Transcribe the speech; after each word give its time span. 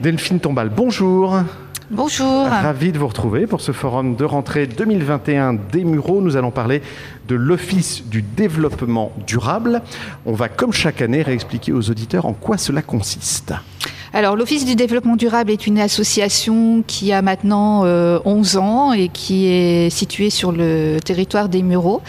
Delphine 0.00 0.40
Tombal, 0.40 0.70
bonjour. 0.70 1.42
Bonjour. 1.90 2.46
Ravi 2.46 2.90
de 2.90 2.98
vous 2.98 3.06
retrouver 3.06 3.46
pour 3.46 3.60
ce 3.60 3.72
forum 3.72 4.16
de 4.16 4.24
rentrée 4.24 4.66
2021 4.66 5.52
des 5.52 5.84
Mureaux. 5.84 6.22
Nous 6.22 6.38
allons 6.38 6.50
parler 6.50 6.80
de 7.28 7.34
l'Office 7.34 8.06
du 8.06 8.22
développement 8.22 9.12
durable. 9.26 9.82
On 10.24 10.32
va, 10.32 10.48
comme 10.48 10.72
chaque 10.72 11.02
année, 11.02 11.20
réexpliquer 11.20 11.72
aux 11.72 11.90
auditeurs 11.90 12.24
en 12.24 12.32
quoi 12.32 12.56
cela 12.56 12.80
consiste. 12.80 13.52
Alors, 14.12 14.34
l'Office 14.34 14.64
du 14.64 14.74
développement 14.74 15.14
durable 15.14 15.52
est 15.52 15.68
une 15.68 15.78
association 15.78 16.82
qui 16.84 17.12
a 17.12 17.22
maintenant 17.22 17.82
11 17.82 17.84
euh, 17.86 18.58
ans 18.58 18.92
et 18.92 19.08
qui 19.08 19.46
est 19.46 19.88
située 19.88 20.30
sur 20.30 20.50
le 20.50 20.98
territoire 20.98 21.48
des 21.48 21.62
Mureaux. 21.62 22.02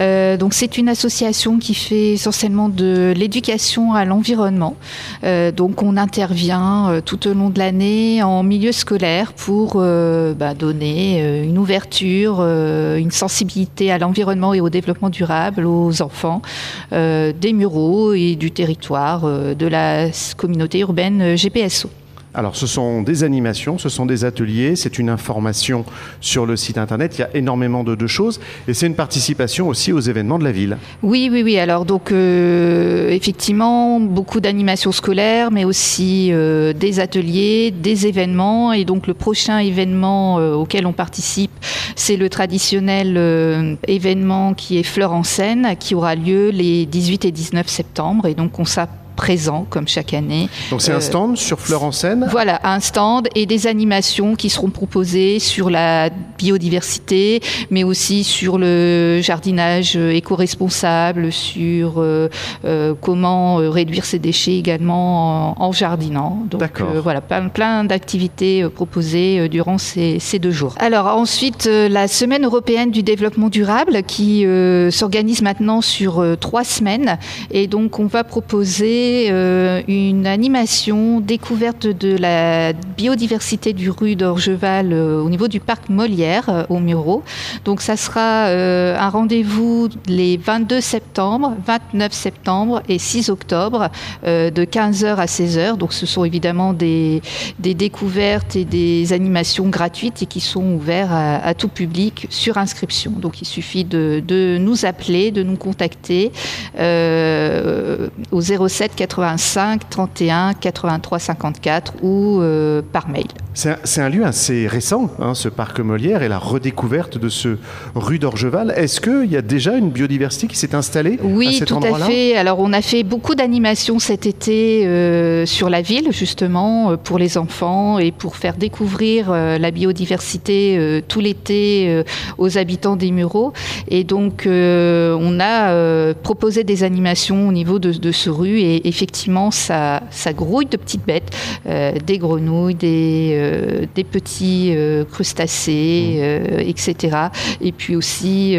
Euh, 0.00 0.36
donc, 0.36 0.52
c'est 0.52 0.78
une 0.78 0.88
association 0.88 1.60
qui 1.60 1.74
fait 1.74 2.14
essentiellement 2.14 2.68
de 2.68 3.14
l'éducation 3.16 3.94
à 3.94 4.04
l'environnement. 4.04 4.74
Euh, 5.22 5.52
donc, 5.52 5.84
on 5.84 5.96
intervient 5.96 7.00
tout 7.04 7.28
au 7.28 7.34
long 7.34 7.50
de 7.50 7.60
l'année 7.60 8.20
en 8.24 8.42
milieu 8.42 8.72
scolaire 8.72 9.32
pour 9.32 9.74
bah, 9.74 10.54
donner 10.54 11.44
une 11.44 11.58
ouverture, 11.58 12.40
une 12.42 13.12
sensibilité 13.12 13.92
à 13.92 13.98
l'environnement 13.98 14.54
et 14.54 14.60
au 14.60 14.70
développement 14.70 15.08
durable 15.08 15.66
aux 15.66 16.02
enfants 16.02 16.42
des 16.90 17.52
Mureaux 17.52 18.12
et 18.12 18.34
du 18.34 18.50
territoire 18.50 19.22
de 19.22 19.66
la 19.66 20.08
communauté 20.36 20.80
urbaine 20.80 21.36
GPSO. 21.44 21.90
Alors, 22.36 22.56
ce 22.56 22.66
sont 22.66 23.02
des 23.02 23.22
animations, 23.22 23.78
ce 23.78 23.88
sont 23.88 24.06
des 24.06 24.24
ateliers, 24.24 24.74
c'est 24.74 24.98
une 24.98 25.08
information 25.08 25.84
sur 26.20 26.46
le 26.46 26.56
site 26.56 26.78
internet. 26.78 27.16
Il 27.16 27.20
y 27.20 27.24
a 27.24 27.30
énormément 27.34 27.84
de, 27.84 28.06
choses 28.06 28.40
et 28.66 28.74
c'est 28.74 28.86
une 28.86 28.96
participation 28.96 29.68
aussi 29.68 29.92
aux 29.92 30.00
événements 30.00 30.38
de 30.38 30.44
la 30.44 30.50
ville. 30.50 30.76
Oui, 31.02 31.30
oui, 31.32 31.42
oui. 31.44 31.58
Alors, 31.58 31.84
donc, 31.84 32.10
euh, 32.10 33.08
effectivement, 33.10 34.00
beaucoup 34.00 34.40
d'animations 34.40 34.90
scolaires, 34.90 35.52
mais 35.52 35.64
aussi 35.64 36.30
euh, 36.32 36.72
des 36.72 36.98
ateliers, 36.98 37.70
des 37.70 38.08
événements. 38.08 38.72
Et 38.72 38.84
donc, 38.84 39.06
le 39.06 39.14
prochain 39.14 39.58
événement 39.58 40.40
euh, 40.40 40.54
auquel 40.54 40.86
on 40.86 40.92
participe, 40.92 41.52
c'est 41.94 42.16
le 42.16 42.28
traditionnel 42.28 43.78
événement 43.86 44.54
qui 44.54 44.78
est 44.78 44.82
Fleur 44.82 45.12
en 45.12 45.22
scène, 45.22 45.76
qui 45.78 45.94
aura 45.94 46.16
lieu 46.16 46.50
les 46.50 46.84
18 46.84 47.24
et 47.26 47.30
19 47.30 47.68
septembre. 47.68 48.26
Et 48.26 48.34
donc, 48.34 48.58
on 48.58 48.64
s'appelle 48.64 49.03
présent 49.14 49.66
comme 49.68 49.88
chaque 49.88 50.14
année. 50.14 50.48
Donc 50.70 50.82
c'est 50.82 50.92
un 50.92 50.96
euh, 50.96 51.00
stand 51.00 51.36
sur 51.36 51.60
Fleur 51.60 51.84
en 51.84 51.92
scène 51.92 52.26
Voilà, 52.30 52.60
un 52.64 52.80
stand 52.80 53.28
et 53.34 53.46
des 53.46 53.66
animations 53.66 54.34
qui 54.34 54.50
seront 54.50 54.70
proposées 54.70 55.38
sur 55.38 55.70
la 55.70 56.10
biodiversité, 56.38 57.40
mais 57.70 57.84
aussi 57.84 58.24
sur 58.24 58.58
le 58.58 59.20
jardinage 59.22 59.96
éco-responsable, 59.96 61.32
sur 61.32 61.94
euh, 61.98 62.28
euh, 62.64 62.94
comment 63.00 63.56
réduire 63.56 64.04
ses 64.04 64.18
déchets 64.18 64.56
également 64.56 65.60
en, 65.62 65.72
jardinant. 65.72 66.46
Donc 66.50 66.82
voilà, 67.02 67.20
plein, 67.20 67.48
plein 67.48 67.84
d'activités 67.84 68.68
proposées 68.68 69.48
durant 69.48 69.78
ces, 69.78 70.18
ces, 70.20 70.38
deux 70.38 70.50
jours. 70.50 70.74
Alors 70.78 71.06
ensuite, 71.06 71.66
la 71.66 72.06
semaine 72.06 72.44
européenne 72.44 72.90
du 72.90 73.02
développement 73.02 73.48
durable 73.48 74.02
qui 74.04 74.46
s'organise 74.90 75.42
maintenant 75.42 75.80
sur 75.80 76.24
trois 76.38 76.64
semaines 76.64 77.18
et 77.50 77.66
donc 77.66 77.98
on 77.98 78.06
va 78.06 78.24
proposer 78.24 79.03
euh, 79.30 79.82
une 79.88 80.26
animation 80.26 81.20
découverte 81.20 81.86
de 81.86 82.16
la 82.16 82.72
biodiversité 82.72 83.72
du 83.72 83.90
rue 83.90 84.16
d'Orgeval 84.16 84.92
euh, 84.92 85.20
au 85.20 85.28
niveau 85.28 85.48
du 85.48 85.60
parc 85.60 85.88
Molière 85.88 86.48
euh, 86.48 86.64
au 86.68 86.78
Muro. 86.78 87.22
Donc 87.64 87.80
ça 87.80 87.96
sera 87.96 88.46
un 88.46 89.08
rendez-vous 89.08 89.88
les 90.06 90.36
22 90.36 90.80
septembre, 90.80 91.54
29 91.66 92.12
septembre 92.12 92.82
et 92.88 92.98
6 92.98 93.30
octobre 93.30 93.90
de 94.24 94.64
15h 94.64 95.16
à 95.16 95.26
16h. 95.26 95.76
Donc 95.76 95.92
ce 95.92 96.06
sont 96.06 96.24
évidemment 96.24 96.72
des, 96.72 97.22
découvertes 97.58 98.56
et 98.56 98.64
des 98.64 99.12
animations 99.12 99.68
gratuites 99.68 100.22
et 100.22 100.26
qui 100.26 100.40
sont 100.40 100.74
ouvertes 100.74 101.10
à, 101.12 101.54
tout 101.54 101.68
public 101.68 102.26
sur 102.30 102.58
inscription. 102.58 103.12
Donc 103.12 103.40
il 103.40 103.46
suffit 103.46 103.84
de 103.84 104.58
nous 104.58 104.84
appeler, 104.84 105.30
de 105.30 105.42
nous 105.42 105.56
contacter 105.56 106.32
au 106.78 108.40
07 108.40 108.93
85 108.94 109.88
31 109.90 110.54
83 110.54 111.18
54 111.18 111.94
ou 112.02 112.40
euh, 112.40 112.82
par 112.92 113.08
mail. 113.08 113.26
C'est 113.54 114.00
un, 114.00 114.08
lieu 114.08 114.24
assez 114.24 114.66
récent, 114.66 115.10
hein, 115.18 115.34
ce 115.34 115.48
parc 115.48 115.80
Molière 115.80 116.22
et 116.22 116.28
la 116.28 116.38
redécouverte 116.38 117.18
de 117.18 117.28
ce 117.28 117.56
rue 117.94 118.18
d'Orgeval. 118.18 118.74
Est-ce 118.76 119.00
qu'il 119.00 119.30
y 119.30 119.36
a 119.36 119.42
déjà 119.42 119.76
une 119.76 119.90
biodiversité 119.90 120.46
qui 120.46 120.56
s'est 120.56 120.74
installée 120.74 121.18
oui, 121.22 121.48
à 121.48 121.52
cet 121.52 121.68
tout 121.68 121.80
à 121.82 121.98
fait. 122.00 122.36
Alors 122.36 122.58
on 122.58 122.72
a 122.72 122.82
fait 122.82 123.02
beaucoup 123.02 123.34
d'animations 123.34 123.98
cet 123.98 124.26
été 124.26 124.86
euh, 124.86 125.46
sur 125.46 125.70
la 125.70 125.82
ville, 125.82 126.08
justement, 126.10 126.90
euh, 126.90 126.96
pour 126.96 127.18
les 127.18 127.38
enfants 127.38 127.98
et 127.98 128.12
pour 128.12 128.36
faire 128.36 128.56
découvrir 128.56 129.30
la 129.30 129.70
biodiversité 129.70 131.02
tout 131.08 131.20
l'été 131.20 132.02
aux 132.38 132.58
habitants 132.58 132.96
des 132.96 133.10
Mureaux. 133.10 133.52
Et 133.88 134.04
donc 134.04 134.46
on 134.46 135.38
a 135.40 136.14
proposé 136.14 136.64
des 136.64 136.82
animations 136.82 137.48
au 137.48 137.52
niveau 137.52 137.78
de, 137.78 137.92
de 137.92 138.12
ce 138.12 138.30
rue 138.30 138.58
et 138.58 138.88
effectivement, 138.88 139.50
ça, 139.50 140.02
ça 140.10 140.32
grouille 140.32 140.66
de 140.66 140.76
petites 140.76 141.04
bêtes, 141.06 141.30
euh, 141.66 141.92
des 142.04 142.18
grenouilles, 142.18 142.74
des, 142.74 143.43
euh, 143.44 143.86
des 143.94 144.04
petits 144.04 144.72
euh, 144.74 145.04
crustacés, 145.04 146.18
mmh. 146.18 146.60
etc. 146.60 147.16
Et 147.60 147.72
puis 147.72 147.96
aussi 147.96 148.56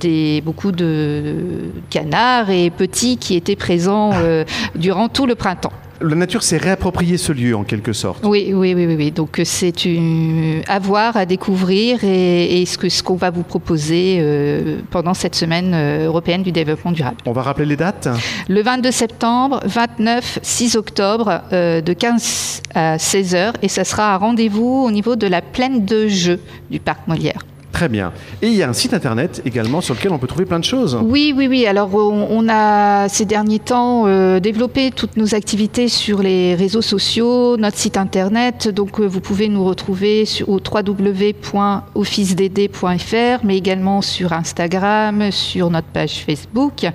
des, 0.00 0.42
beaucoup 0.44 0.72
de 0.72 1.34
canards 1.90 2.50
et 2.50 2.70
petits 2.70 3.16
qui 3.16 3.34
étaient 3.34 3.56
présents 3.56 4.12
durant 4.74 5.08
tout 5.08 5.26
le 5.26 5.34
printemps 5.34 5.72
la 6.02 6.14
nature 6.14 6.42
s'est 6.42 6.56
réappropriée 6.56 7.16
ce 7.16 7.32
lieu 7.32 7.54
en 7.56 7.64
quelque 7.64 7.92
sorte. 7.92 8.24
Oui, 8.24 8.52
oui, 8.54 8.74
oui, 8.74 8.86
oui. 8.86 9.10
Donc 9.10 9.38
euh, 9.38 9.44
c'est 9.44 9.72
à 10.66 10.78
voir, 10.78 11.16
à 11.16 11.26
découvrir 11.26 12.02
et, 12.04 12.64
ce 12.66 12.78
qu'on 12.78 12.88
ce 12.88 13.02
qu'on 13.02 13.16
va 13.16 13.30
vous 13.30 13.42
proposer 13.42 14.18
euh, 14.20 14.80
pendant 14.90 15.14
cette 15.14 15.34
semaine 15.34 15.72
euh, 15.74 16.06
européenne 16.06 16.42
du 16.42 16.52
développement 16.52 16.92
durable. 16.92 17.16
On 17.26 17.32
va 17.32 17.42
rappeler 17.42 17.66
les 17.66 17.76
dates? 17.76 18.08
Le 18.48 18.62
22 18.62 18.90
septembre, 18.90 19.60
29, 19.64 20.40
6 20.42 20.76
octobre, 20.76 21.42
de 21.50 21.92
15 21.92 22.62
à 22.74 22.98
16 22.98 23.34
heures 23.34 23.52
et 23.62 23.68
ça 23.68 23.84
sera 23.84 24.14
un 24.14 24.16
rendez-vous 24.16 24.84
au 24.84 24.90
niveau 24.90 25.16
de 25.16 25.26
la 25.26 25.42
plaine 25.42 25.84
de 25.84 26.08
jeu 26.08 26.40
du 26.70 26.80
parc 26.80 27.06
Molière. 27.08 27.44
Très 27.80 27.88
bien. 27.88 28.12
Et 28.42 28.48
il 28.48 28.52
y 28.52 28.62
a 28.62 28.68
un 28.68 28.74
site 28.74 28.92
internet 28.92 29.40
également 29.46 29.80
sur 29.80 29.94
lequel 29.94 30.12
on 30.12 30.18
peut 30.18 30.26
trouver 30.26 30.44
plein 30.44 30.58
de 30.58 30.64
choses. 30.64 30.98
Oui, 31.02 31.32
oui, 31.34 31.48
oui. 31.48 31.64
Alors 31.64 31.88
on, 31.94 32.46
a 32.50 33.08
ces 33.08 33.24
derniers 33.24 33.58
temps 33.58 34.06
euh, 34.06 34.38
développé 34.38 34.90
toutes 34.90 35.16
nos 35.16 35.34
activités 35.34 35.88
sur 35.88 36.22
les 36.22 36.54
réseaux 36.54 36.82
sociaux, 36.82 37.56
notre 37.56 37.78
site 37.78 37.96
internet. 37.96 38.68
Donc 38.68 39.00
euh, 39.00 39.06
vous 39.06 39.22
pouvez 39.22 39.48
nous 39.48 39.64
retrouver 39.64 40.24
au 40.46 40.60
www.officedd.fr, 40.60 43.44
mais 43.44 43.56
également 43.56 44.02
sur 44.02 44.34
Instagram, 44.34 45.32
sur 45.32 45.70
notre 45.70 45.88
page 45.88 46.22
Facebook. 46.26 46.86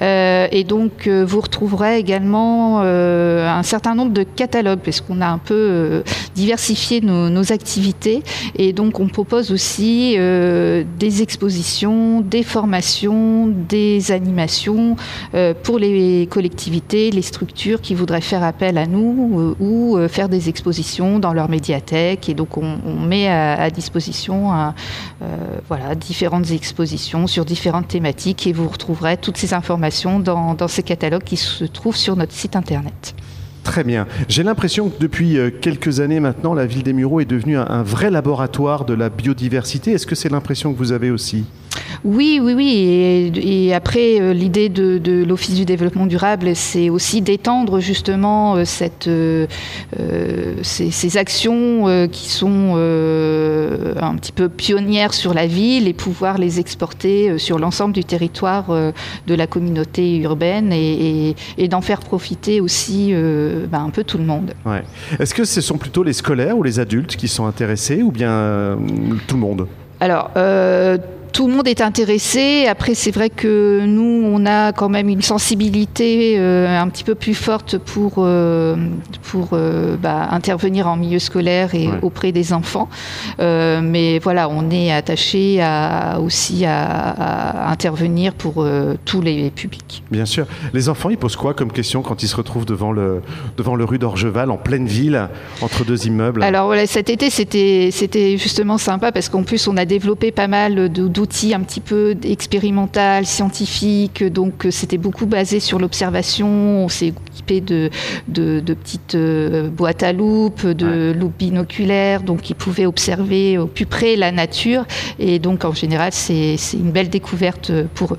Euh, 0.00 0.48
et 0.50 0.64
donc 0.64 1.08
vous 1.08 1.42
retrouverez 1.42 1.98
également 1.98 2.80
un 2.80 3.62
certain 3.62 3.94
nombre 3.94 4.14
de 4.14 4.22
catalogues, 4.22 4.80
parce 4.82 5.02
qu'on 5.02 5.20
a 5.20 5.28
un 5.28 5.36
peu 5.36 6.02
diversifié 6.34 7.02
nos, 7.02 7.52
activités. 7.52 8.22
Et 8.56 8.72
donc 8.72 8.98
on 8.98 9.08
propose 9.08 9.52
aussi 9.52 10.16
euh, 10.22 10.84
des 10.98 11.22
expositions, 11.22 12.20
des 12.20 12.42
formations, 12.42 13.48
des 13.48 14.12
animations 14.12 14.96
euh, 15.34 15.54
pour 15.60 15.78
les 15.78 16.28
collectivités, 16.30 17.10
les 17.10 17.22
structures 17.22 17.80
qui 17.80 17.94
voudraient 17.94 18.20
faire 18.20 18.42
appel 18.42 18.78
à 18.78 18.86
nous 18.86 19.40
euh, 19.40 19.56
ou 19.60 19.98
faire 20.08 20.28
des 20.28 20.48
expositions 20.48 21.18
dans 21.18 21.32
leur 21.32 21.48
médiathèque. 21.48 22.28
Et 22.28 22.34
donc 22.34 22.56
on, 22.56 22.78
met 23.00 23.28
à, 23.28 23.70
disposition 23.70 24.50
voilà, 25.68 25.94
différentes 25.94 26.50
expositions 26.50 27.26
sur 27.26 27.44
différentes 27.44 27.88
thématiques 27.88 28.46
et 28.46 28.52
vous 28.52 28.68
retrouverez 28.68 29.16
toutes 29.16 29.36
ces 29.36 29.54
informations 29.54 30.20
dans, 30.20 30.54
dans 30.54 30.68
ces 30.68 30.82
catalogues 30.82 31.24
qui 31.24 31.36
se 31.36 31.64
trouvent 31.64 31.96
sur 31.96 32.16
notre 32.16 32.32
site 32.32 32.56
internet. 32.56 33.14
Très 33.64 33.84
bien. 33.84 34.06
J'ai 34.28 34.42
l'impression 34.42 34.88
que 34.88 35.00
depuis 35.00 35.38
euh, 35.38 35.50
quelques 35.50 36.00
années 36.00 36.20
maintenant, 36.20 36.52
la 36.52 36.66
ville 36.66 36.82
des 36.82 36.92
Mureaux 36.92 37.20
est 37.20 37.24
devenue 37.24 37.56
un, 37.56 37.82
vrai 37.82 38.10
laboratoire 38.10 38.84
de 38.84 38.94
la 38.94 39.08
biodiversité. 39.08 39.92
Est-ce 39.92 40.06
que 40.06 40.14
c'est 40.14 40.28
l'impression 40.28 40.72
que 40.72 40.78
vous 40.78 40.92
avez 40.92 41.10
aussi? 41.10 41.44
Oui, 42.04 42.40
oui, 42.42 42.54
oui. 42.54 43.32
Et, 43.42 43.74
après, 43.74 44.20
euh, 44.20 44.32
l'idée 44.32 44.68
de, 44.68 45.24
l'Office 45.24 45.54
du 45.54 45.64
développement 45.64 46.06
durable, 46.06 46.54
c'est 46.54 46.90
aussi 46.90 47.22
d'étendre 47.22 47.80
justement 47.80 48.56
euh, 48.56 48.64
cette, 48.64 49.08
euh, 49.08 49.46
ces, 50.62 51.16
actions 51.16 52.08
qui 52.10 52.30
sont 52.30 52.76
un 52.76 54.16
petit 54.16 54.32
peu 54.32 54.48
pionnières 54.48 55.12
sur 55.12 55.34
la 55.34 55.46
ville 55.46 55.88
et 55.88 55.92
pouvoir 55.92 56.38
les 56.38 56.58
exporter 56.58 57.38
sur 57.38 57.58
l'ensemble 57.58 57.92
du 57.92 58.04
territoire 58.04 58.70
de 59.26 59.34
la 59.34 59.46
communauté 59.46 60.16
urbaine 60.18 60.72
et, 60.72 61.34
d'en 61.68 61.82
faire 61.82 62.00
profiter 62.00 62.60
aussi 62.60 63.12
ben, 63.12 63.84
un 63.84 63.90
peu 63.90 64.04
tout 64.04 64.18
le 64.18 64.24
monde. 64.24 64.54
Ouais. 64.64 64.82
Est-ce 65.18 65.34
que 65.34 65.44
ce 65.44 65.60
sont 65.60 65.76
plutôt 65.76 66.02
les 66.02 66.14
scolaires 66.14 66.56
ou 66.56 66.62
les 66.62 66.80
adultes 66.80 67.16
qui 67.16 67.28
sont 67.28 67.46
intéressés 67.46 68.02
ou 68.02 68.10
bien 68.10 68.78
tout 69.26 69.34
le 69.34 69.40
monde? 69.40 69.66
Alors, 70.00 70.30
tout 71.32 71.46
le 71.48 71.54
monde 71.54 71.68
est 71.68 71.80
intéressé. 71.80 72.66
Après, 72.68 72.94
c'est 72.94 73.10
vrai 73.10 73.30
que 73.30 73.84
nous, 73.86 74.22
on 74.26 74.46
a 74.46 74.72
quand 74.72 74.88
même 74.88 75.08
une 75.08 75.22
sensibilité 75.22 76.38
un 76.38 76.88
petit 76.88 77.04
peu 77.04 77.14
plus 77.14 77.34
forte 77.34 77.78
pour, 77.78 78.26
pour 79.22 79.48
bah, 80.02 80.28
intervenir 80.30 80.88
en 80.88 80.96
milieu 80.96 81.18
scolaire 81.18 81.74
et 81.74 81.88
auprès 82.02 82.32
des 82.32 82.52
enfants. 82.52 82.88
mais 83.38 84.18
voilà, 84.18 84.48
on 84.48 84.70
est 84.70 84.92
attaché 84.92 85.60
à, 85.62 86.20
aussi 86.20 86.64
à, 86.66 87.70
intervenir 87.70 88.34
pour 88.34 88.66
tous 89.04 89.20
les 89.20 89.50
publics. 89.50 90.02
Bien 90.10 90.26
sûr. 90.26 90.46
Les 90.72 90.88
enfants, 90.88 91.10
ils 91.10 91.18
posent 91.18 91.36
quoi 91.36 91.54
comme 91.54 91.72
question 91.72 92.02
quand 92.02 92.22
ils 92.22 92.28
se 92.28 92.36
retrouvent 92.36 92.66
devant 92.66 92.92
le, 92.92 93.22
devant 93.56 93.74
le 93.74 93.84
rue 93.84 93.98
d'Orgeval, 93.98 94.50
en 94.50 94.56
pleine 94.56 94.86
ville, 94.86 95.28
entre 95.60 95.84
deux 95.84 96.06
immeubles? 96.06 96.42
Alors 96.42 96.66
voilà, 96.66 96.86
cet 96.86 97.10
été, 97.10 97.30
c'était, 97.30 98.36
justement 98.36 98.78
sympa 98.78 99.12
parce 99.12 99.28
qu'en 99.28 99.42
plus, 99.42 99.68
on 99.68 99.76
a 99.76 99.84
développé 99.84 100.32
pas 100.32 100.48
mal 100.48 100.90
d'outils 101.22 101.54
un 101.54 101.60
petit 101.60 101.80
peu 101.80 102.16
expérimental, 102.24 103.26
scientifiques. 103.26 104.24
Donc, 104.24 104.66
c'était 104.70 104.98
beaucoup 104.98 105.26
basé 105.26 105.60
sur 105.60 105.78
l'observation. 105.78 106.48
On 106.48 106.88
s'est 106.88 107.14
équipé 107.30 107.60
de, 107.60 107.90
de, 108.26 108.74
petites 108.74 109.14
euh, 109.14 109.68
boîtes 109.68 110.02
à 110.02 110.12
loupe, 110.12 110.66
de 110.66 111.14
loupes 111.16 111.38
binoculaires, 111.38 112.22
donc 112.22 112.50
ils 112.50 112.56
pouvaient 112.56 112.86
observer 112.86 113.56
au 113.56 113.66
plus 113.66 113.86
près 113.86 114.16
la 114.16 114.32
nature. 114.32 114.84
Et 115.20 115.38
donc, 115.38 115.64
en 115.64 115.72
général, 115.72 116.10
c'est, 116.12 116.56
une 116.72 116.90
belle 116.90 117.08
découverte 117.08 117.70
pour 117.94 118.14
eux 118.14 118.18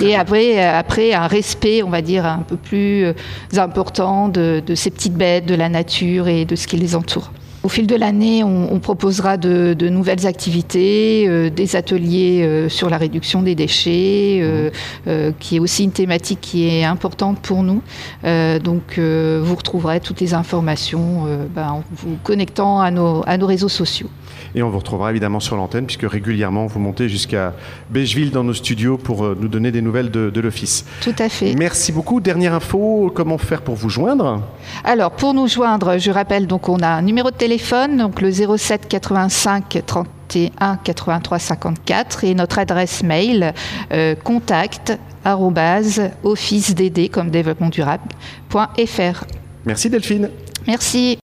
et 0.00 0.14
après, 0.14 0.58
euh, 0.58 0.78
après, 0.78 1.12
un 1.12 1.26
respect, 1.26 1.82
on 1.82 1.90
va 1.90 2.00
dire, 2.00 2.24
un 2.24 2.38
peu 2.38 2.56
plus 2.56 3.04
euh, 3.04 3.12
important 3.58 4.28
de, 4.28 4.62
ces 4.74 4.90
petites 4.90 5.12
bêtes, 5.12 5.44
de 5.44 5.54
la 5.54 5.68
nature 5.68 6.28
et 6.28 6.46
de 6.46 6.56
ce 6.56 6.66
qui 6.66 6.78
les 6.78 6.94
entoure. 6.96 7.30
Au 7.62 7.68
fil 7.68 7.86
de 7.86 7.94
l'année, 7.94 8.42
on, 8.42 8.80
proposera 8.80 9.36
de, 9.36 9.88
nouvelles 9.88 10.26
activités, 10.26 11.26
euh, 11.28 11.48
des 11.48 11.76
ateliers 11.76 12.66
sur 12.68 12.90
la 12.90 12.98
réduction 12.98 13.42
des 13.42 13.54
déchets, 13.54 14.72
qui 15.38 15.56
est 15.56 15.60
aussi 15.60 15.84
une 15.84 15.92
thématique 15.92 16.40
qui 16.40 16.66
est 16.66 16.84
importante 16.84 17.38
pour 17.40 17.62
nous. 17.62 17.82
donc, 18.24 18.98
vous 18.98 19.54
retrouverez 19.54 20.00
toutes 20.00 20.20
les 20.20 20.34
informations 20.34 21.26
ben, 21.54 21.68
en 21.68 21.84
vous 21.92 22.16
connectant 22.24 22.80
à 22.80 22.90
nos, 22.90 23.22
à 23.26 23.38
nos 23.38 23.46
réseaux 23.46 23.68
sociaux. 23.68 24.08
Et 24.54 24.62
on 24.62 24.70
vous 24.70 24.78
retrouvera 24.78 25.10
évidemment 25.10 25.40
sur 25.40 25.56
l'antenne, 25.56 25.86
puisque 25.86 26.10
régulièrement, 26.10 26.66
vous 26.66 26.78
montez 26.78 27.08
jusqu'à 27.08 27.54
Beigeville 27.90 28.30
dans 28.30 28.44
nos 28.44 28.54
studios 28.54 28.98
pour 28.98 29.24
euh, 29.24 29.36
nous 29.38 29.48
donner 29.48 29.70
des 29.70 29.82
nouvelles 29.82 30.10
de, 30.10 30.40
l'Office. 30.40 30.84
Tout 31.00 31.14
à 31.18 31.28
fait. 31.28 31.54
Merci 31.54 31.92
beaucoup. 31.92 32.20
Dernière 32.20 32.54
info, 32.54 33.12
comment 33.14 33.38
faire 33.38 33.62
pour 33.62 33.76
vous 33.76 33.88
joindre? 33.88 34.42
Alors, 34.84 35.12
pour 35.12 35.34
nous 35.34 35.46
joindre, 35.46 35.98
je 35.98 36.10
rappelle, 36.10 36.46
donc 36.46 36.68
on 36.68 36.78
a 36.78 36.88
un 36.88 37.02
numéro 37.02 37.30
de 37.30 37.36
téléphone, 37.36 37.96
donc 37.96 38.20
le 38.20 38.30
07 38.30 38.88
85 38.88 39.82
31 39.86 40.76
83 40.82 41.38
54 41.38 42.24
et 42.24 42.34
notre 42.34 42.58
adresse 42.58 43.02
mail 43.02 43.54
euh, 43.92 44.14
contact 44.14 44.98
office 46.24 46.74
dd 46.74 47.08
comme 47.10 47.30
développement 47.30 47.68
durable.fr. 47.68 49.24
Merci 49.64 49.90
Delphine. 49.90 50.30
Merci. 50.66 51.10